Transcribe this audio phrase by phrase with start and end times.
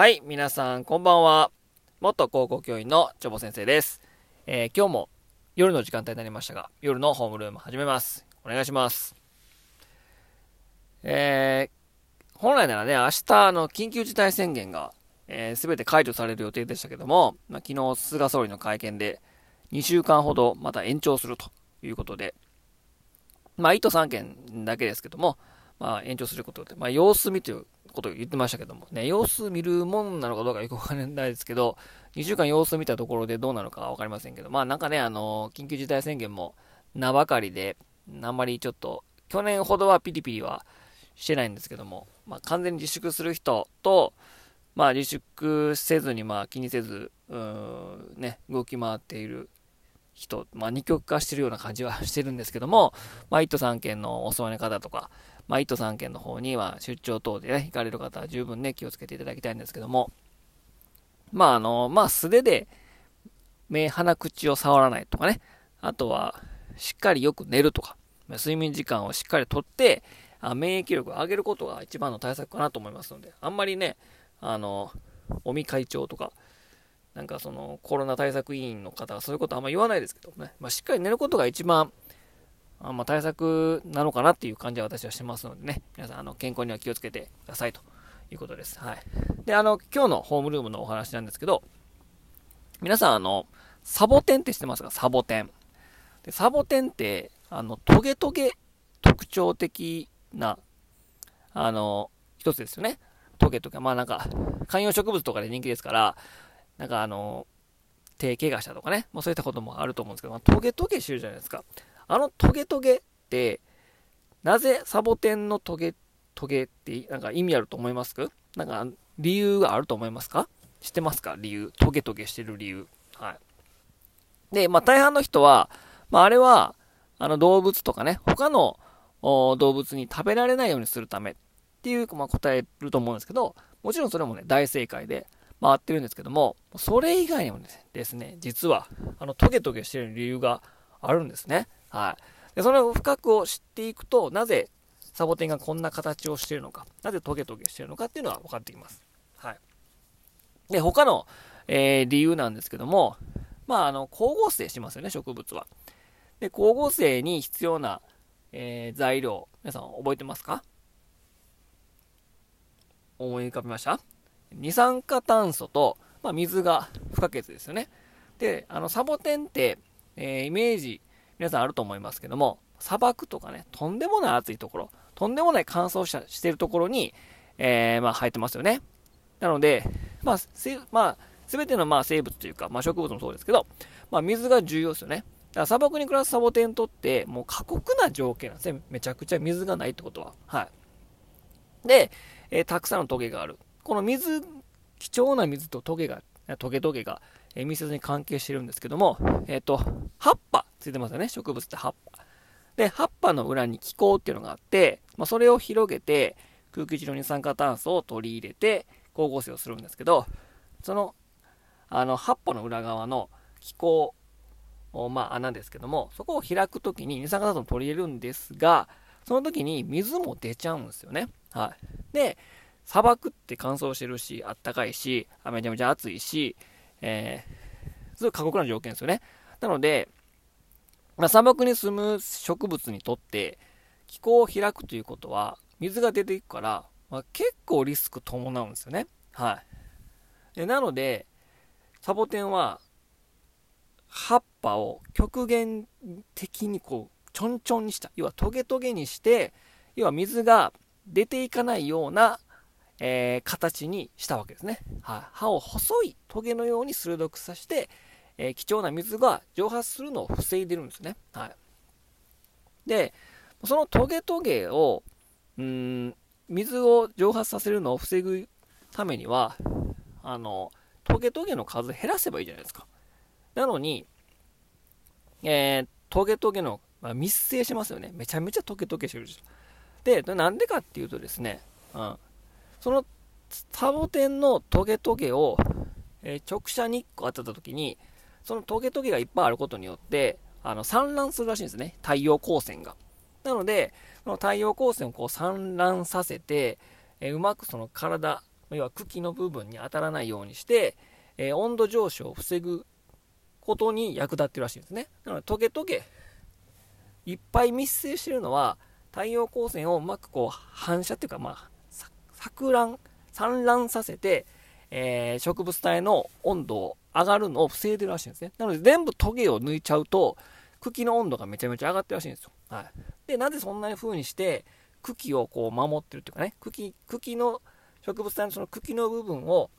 [0.00, 1.50] はい、皆さんこんばんは。
[2.00, 4.00] 元高校教員のチョボ先生です。
[4.46, 5.08] えー、今日も
[5.56, 8.24] 夜の時間帯になりましたが、夜のホームルーム始めます。
[8.42, 9.14] お願いします。
[11.02, 14.94] えー、本来ならね、明日の緊急事態宣言が、
[15.28, 19.20] えー、全て解除される予定でしたけども、まあ、昨日菅総理の会見で
[19.70, 21.50] 2週間ほどまた延長すると
[21.82, 22.34] いうことで、
[23.58, 25.36] まあ、1都3県だけですけども、
[25.78, 31.76] まあ、延長することで、まあ、様子見ということを言ってましたけども、ね、様子見るもんなのかどうかよくわからないですけど、
[32.16, 36.54] 2週間様子見たところでどうなのかわかりませんけど、まあなんかね、あの、緊急事態宣言も
[36.94, 37.76] 名ばかりで、
[38.22, 40.64] あんまりちょっと、去年ほどはピリピリは
[41.14, 44.12] してないんですけども、まあ完全に自粛する人と、
[44.74, 49.48] まあ自粛せずに、まあ気にせず、うん、ね、動き回っている
[50.14, 52.92] 人、まあ二極化してるような感じはしてるんですけども、
[53.30, 55.10] まあ1都3県のお住まいの方とか、
[55.50, 60.12] まあ、1都3県の方には出張等でね、行かれる方は十分ね、気をつけていただきたいんですけども、
[61.32, 62.68] まあ、あの、まあ、素手で
[63.68, 65.40] 目、鼻、口を触らないとかね、
[65.80, 66.40] あとは、
[66.76, 67.96] しっかりよく寝るとか、
[68.28, 70.04] 睡眠時間をしっかりとって、
[70.40, 73.96] あ免疫力を上げることが一番の対策かなと思いますので、あんまりね、
[74.40, 74.92] あの、
[75.42, 76.30] 尾身会長とか、
[77.14, 81.90] なんかそのコロナ対策委員の方がそういうことあんま言わないですけどね、まあ、しっかり寝ることが一番
[82.82, 87.82] あまあ、対策なのかなっていう感じは私はしてますのでね、皆さん、あの、健康には気をつけてくださいと
[88.30, 88.78] いうことです。
[88.78, 88.98] はい。
[89.44, 91.62] で、あの、今日のホームルームのお話なんですけど、
[92.80, 93.46] 皆さん、あの、
[93.82, 94.90] サボテンって知ってますか？
[94.90, 95.50] サボテン。
[96.22, 98.52] で、サボテンって、あの、トゲトゲ
[99.02, 100.58] 特徴的な、
[101.52, 102.98] あの、一つですよね。
[103.38, 103.78] トゲトゲ。
[103.78, 104.26] まあなんか、
[104.68, 106.16] 観葉植物とかで人気ですから、
[106.78, 107.46] なんかあの、
[108.16, 111.64] 手怪我したとかね、まあそういったこともあると思うんですけど、まあ、トゲトゲしてるじゃないですか。
[112.10, 113.60] あのトゲトゲって、
[114.42, 115.94] なぜサボテンのトゲ
[116.34, 118.16] トゲってなんか意味あると思います？
[118.16, 118.26] か
[118.56, 118.84] なんか
[119.18, 120.48] 理由があると思いますか？
[120.80, 121.36] 知ってますか？
[121.38, 121.70] 理由。
[121.78, 122.88] トゲトゲしてる理由。
[123.14, 123.36] は
[124.50, 124.54] い。
[124.54, 125.70] で、まあ大半の人は、
[126.10, 126.74] まああれは、
[127.20, 128.76] あの動物とかね、他の
[129.22, 131.34] 動物に食べられないようにするためっ
[131.82, 133.54] ていう、まあ、答えると思うんですけど、
[133.84, 135.28] もちろんそれもね、大正解で
[135.60, 137.60] 回ってるんですけども、それ以外にも
[137.92, 138.88] ですね、実は、
[139.20, 140.60] あのトゲトゲしてる理由が
[141.00, 141.68] あるんですね。
[141.90, 142.54] はい。
[142.56, 144.70] で、その深くを知っていくと、なぜ
[145.12, 149.04] サボテンがこんな形をしているのか、なぜトゲトゲしているのかっていうのは分かってきます。
[149.36, 149.58] はい。
[150.70, 151.26] で、他の、
[151.66, 153.16] えー、理由なんですけども、
[153.66, 155.66] まあ、あの、光合成しますよね、植物は。
[156.38, 158.00] で、光合成に必要な、
[158.52, 160.62] えー、材料、皆さん覚えてますか？
[163.18, 164.00] 思い浮かびました？
[164.52, 167.88] 二酸化炭素と、まあ、水が不可欠ですよね。
[168.38, 169.78] で、あの、サボテンって、
[170.16, 171.00] えー、イメージ
[171.40, 177.14] 皆さんあると思いますけども、砂漠とかね、とんでもない暑いところ、とんでもない乾燥したしてるところに、
[177.56, 178.82] えー、まあ、生えてますよね。
[179.40, 179.82] なので、
[180.22, 183.66] まあ、せまあ、全てのまあ生物というか、まあ、植物もそうですけど、
[184.10, 185.16] まあ、水が重要ですよね。
[185.16, 188.82] だから砂漠に暮らすサボテンにとって、もう過酷な条件なんですね。
[188.90, 190.34] めちゃくちゃ水がないってことは。
[190.46, 190.68] は
[191.84, 191.88] い。
[191.88, 192.10] で、
[192.50, 193.58] えー、たくさんのトゲがある。
[193.82, 194.42] この水、
[194.98, 196.22] 貴重な水とトゲが、
[196.58, 197.22] トゲトゲが、
[197.54, 199.80] えー、密接に関係してるんですけども、えっ、ー、と、
[200.18, 201.28] 葉っぱついてますよね。
[201.28, 202.24] 植物って葉っぱ。
[202.76, 206.36] で、葉っぱの裏に気孔っていうのがあって、まあ、それを広げて、
[206.72, 210.26] 空気中の二酸化炭素を取り入れて、光合成をするんですけど、
[210.82, 211.14] その、
[211.88, 213.28] あの、葉っぱの裏側の
[213.60, 214.14] 気孔、
[214.92, 218.88] まあ、穴ですけども、そこを開くときに二酸化炭素を取り入れるんですが、
[219.26, 221.28] その時に水も出ちゃうんですよね。
[221.52, 221.74] は
[222.12, 222.14] い。
[222.14, 222.38] で、
[222.84, 226.56] 砂漠って乾燥してるし、あったかいし、めちゃめちゃ暑いし、
[227.02, 229.20] えー、すごい過酷な条件ですよね。
[229.60, 230.08] なので、
[231.16, 233.58] まあ、砂漠に住む植物にとって
[234.06, 239.06] 気候を開くということは水が出ていくから、まあ、結構リスク伴うんですよね。
[239.32, 239.60] は
[240.54, 240.56] い。
[240.56, 241.26] でなので、
[242.00, 242.80] サボテンは
[244.08, 245.86] 葉っぱを極限
[246.34, 249.52] 的にこうちょんちょんにした、要はトゲトゲにして、
[249.96, 250.72] 要は水が
[251.06, 252.38] 出ていかないような、
[253.00, 254.80] えー、形にしたわけですね。
[255.02, 255.22] はい。
[255.32, 257.88] 葉を細いトゲのように鋭くさして、
[258.42, 261.14] えー、貴重な水が蒸発するのを防いでるんですね。
[261.34, 262.88] はい。
[262.88, 263.12] で、
[263.64, 265.02] そのトゲトゲを、
[265.58, 266.14] うん、
[266.48, 268.48] 水を蒸発させるのを防ぐ
[268.92, 269.56] ためには、
[270.22, 270.72] あの、
[271.04, 272.86] トゲトゲの数減らせばいいじゃないですか。
[273.54, 274.06] なのに、
[275.42, 278.10] えー、トゲトゲの、まあ、密生しますよね。
[278.14, 279.42] めちゃめちゃトゲトゲしてるでしょ。
[280.02, 281.60] で、なんでかっていうとですね、
[281.92, 282.16] うん、
[282.80, 283.04] その
[283.50, 285.58] サボテンのトゲトゲを、
[286.22, 287.98] えー、直射日光当たった時に、
[288.42, 291.96] そのトゲトゲがいっぱいあることによって、あの、産卵するらしいんですね。
[292.02, 292.96] 太陽光線が。
[293.44, 293.94] なので、
[294.24, 296.78] その太陽光線をこう産卵させて、
[297.20, 298.42] えうまくその体
[298.76, 300.96] 要は茎の部分に当たらないようにして、
[301.36, 302.86] えー、温度上昇を防ぐ
[303.60, 305.08] ことに役立ってるらしいんですね。
[305.24, 306.02] なので、トゲトゲ、
[307.26, 308.78] いっぱい密生してるのは、
[309.10, 311.70] 太陽光線をうまくこう反射っていうか、まあ、
[312.34, 312.98] 錯乱、
[313.32, 314.46] 散乱させて、
[314.90, 318.52] えー、植物体の温度を上がるのを防いでるらしいんですね。
[318.58, 320.36] なので全部トゲを抜いちゃうと、
[320.80, 322.50] 茎の温度がめちゃめちゃ上がってるらしいんですよ。
[322.68, 322.84] はい。
[323.26, 324.64] で、なぜそんな風にして、
[325.02, 327.60] 茎をこう守ってるっていうかね、茎、茎の、
[328.02, 329.70] 植物体のその茎の部分を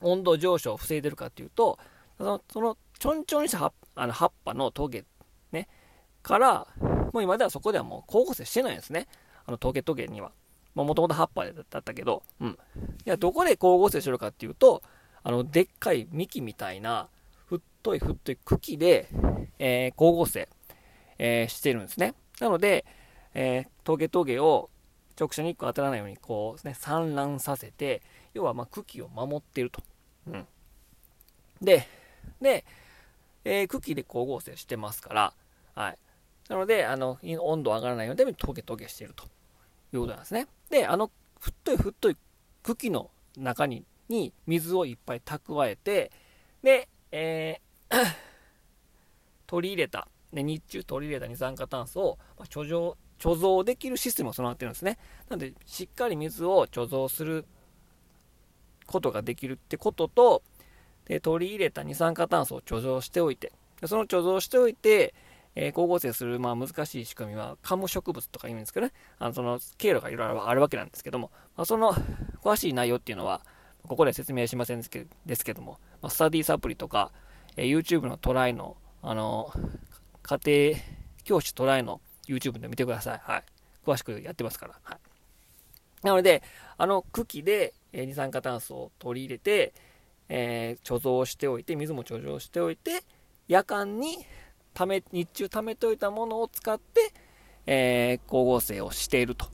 [0.00, 1.78] 温度上昇を防いでるかっていうと、
[2.18, 5.04] その、そのちょんちょんした葉あの葉っぱのトゲ、
[5.52, 5.68] ね、
[6.22, 6.68] から、
[7.12, 9.06] もう今ではそこではもう光合成してないんですね。
[9.44, 10.32] あのトゲトゲには。
[10.74, 12.48] もともと葉っぱだったけど、うん。
[12.50, 12.56] い
[13.06, 14.82] や、どこで光合成するかっていうと、
[15.26, 17.08] あの、でっかい幹みたいな、
[17.46, 19.08] 太い太い茎で、
[19.58, 20.48] えー、光合成、
[21.18, 22.14] えー、してるんですね。
[22.38, 22.84] なので、
[23.34, 24.70] えー、トゲトゲを
[25.18, 28.02] 直射日光当たらないように、こうですね、散乱させて、
[28.34, 29.82] 要はま茎を守ってると。
[30.28, 30.46] うん。
[31.60, 31.88] で、
[32.40, 32.64] で、
[33.44, 35.32] えー、茎で光合成してますから、
[35.74, 35.98] はい。
[36.48, 39.24] なので、あの、温度上がらないようにトゲトゲしてると
[39.92, 40.46] いうことなんですね。
[40.70, 42.16] で、あの、太い太い
[42.62, 46.10] 茎の中にに水をいっぱい蓄えて、
[46.62, 47.96] で、えー、
[49.46, 54.98] 取り入れた、ね、日中取り入れた二酸化炭素を、貯蔵、貯蔵できるシステムを備わってるんですね。
[55.28, 57.46] なので、しっかり水を貯蔵する
[58.86, 60.42] ことができるってことと、
[61.06, 63.52] で取り入れた二酸化炭素を貯蔵しておいて、
[63.84, 65.14] その貯蔵しておいて、
[65.54, 71.94] えー、光合成する、まあ、難しい仕組みは、カム植物とか言うんですけどね、あのその経路がいろいろあるわけなんですけども、まあ、その
[72.42, 73.40] 詳しい内容っていうのは、
[73.86, 77.12] ここで説明しませんですけですけども、まあ、スタディサプリとか、
[77.56, 79.52] えー、YouTube のトライの、あの、
[80.22, 80.78] 家庭
[81.24, 83.20] 教師トライの YouTube で見てください。
[83.22, 83.44] はい。
[83.84, 84.74] 詳しくやってますから。
[84.82, 84.98] はい。
[86.06, 86.42] なので、
[86.78, 89.72] あの茎で、え二酸化炭素を取り入れて、
[90.28, 93.02] えー、貯蔵しておいて、水も貯蔵しておいて、
[93.48, 94.18] 夜間に
[94.74, 97.12] ため、日中貯めておいたものを使って、
[97.66, 99.46] えー、光合成をしていると。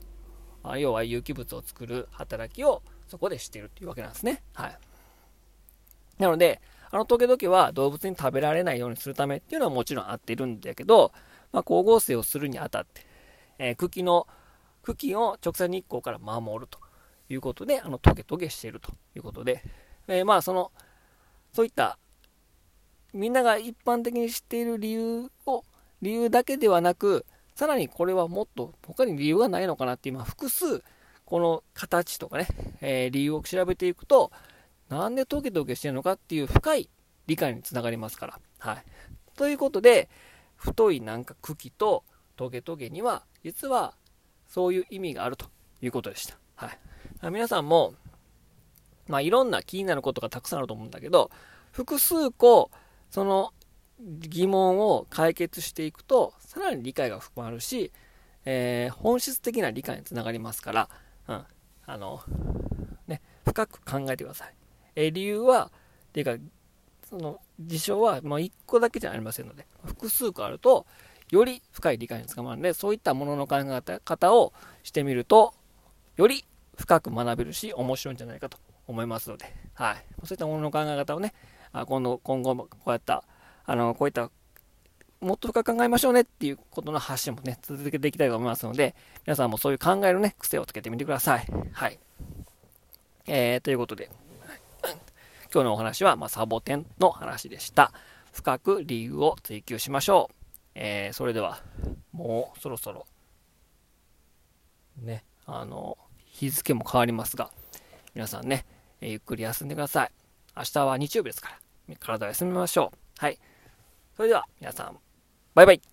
[0.63, 2.81] あ要は有機物を作る働きを
[3.13, 4.41] そこでしているっていうわけなんですね。
[4.53, 4.77] はい。
[6.17, 11.11] なので、あのトゲトゲは動物に食べられないようにするためっていうのはもちろんあっているんだけど、
[11.51, 13.05] まあ、光合成をするにあたって、
[13.59, 14.25] えー、茎の、
[14.81, 16.79] 茎を直射日光から守ると
[17.29, 19.63] いうことで、あのトゲトゲしているということで、
[20.07, 20.71] えー、まあその、
[21.51, 21.99] そういった
[23.13, 25.63] みんなが一般的に知っている理由を、
[26.01, 30.83] 理由だけではなく、さらにこれはもっと他に理由がないのかなって今複数
[31.25, 32.47] この形とかね、
[32.81, 34.31] えー、理由を調べていくと、
[34.89, 36.89] なんでトゲトゲしてるのかっていう深い
[37.27, 38.39] 理解につながりますから。
[38.59, 38.83] はい。
[39.35, 40.09] ということで、
[40.55, 42.03] 太いなんか茎と
[42.35, 43.95] トゲトゲには、実は
[44.47, 45.47] そういう意味があると
[45.81, 46.37] いうことでした。
[46.55, 46.79] はい。
[47.31, 47.95] 皆さんも、
[49.07, 51.31] まあ、いろんな気になることがたくさんあると思うんだけど、
[51.71, 52.71] 複数個、
[53.09, 53.53] その
[53.99, 57.91] 疑問を解決していくと、さらに理解が深まるし、
[58.45, 60.89] えー、本質的な理解につながりますから、
[61.27, 61.45] うん。
[61.85, 62.21] あの、
[63.07, 64.53] ね、深く考えてください。
[64.95, 65.71] え理由は、
[66.09, 66.43] っていうか、
[67.09, 70.85] その事象は、ま、1個だけじゃありませんので、複数個あると、
[71.29, 74.53] より深い理解につかまるので、そういったものの考え方を
[74.83, 75.53] してみると、
[76.15, 76.45] より
[76.77, 80.05] 深く学べるし、面白いんじゃないかと思いますので、はい。
[80.23, 81.33] そういったものの考え方をね、
[81.71, 83.23] あ今度、今後もこうやった、
[83.65, 84.29] あの、こういった
[85.23, 91.47] もっと深く考えましょうねっていうことの発信もね、続けていきたいと思いますので、皆さんもそういう考えるね、癖をつけてみてください。
[91.71, 91.97] はい。
[93.25, 94.09] えー、ということで、
[95.53, 97.93] 今日のお話は、まあ、サボテンの話でした。
[98.31, 100.35] 深く理由を追求しましょう。
[100.75, 101.61] えー、それでは、
[102.11, 103.05] もうそろそろ、
[104.97, 107.51] ね、あの、日付も変わりますが、
[108.15, 108.65] 皆さんね、
[108.99, 110.11] えー、ゆっくり休んでください。
[110.57, 111.49] 明日は日曜日ですか
[111.87, 112.97] ら、体を休めましょう。
[113.19, 113.37] はい。
[114.17, 114.99] それでは、皆さん、
[115.55, 115.92] バイバイ。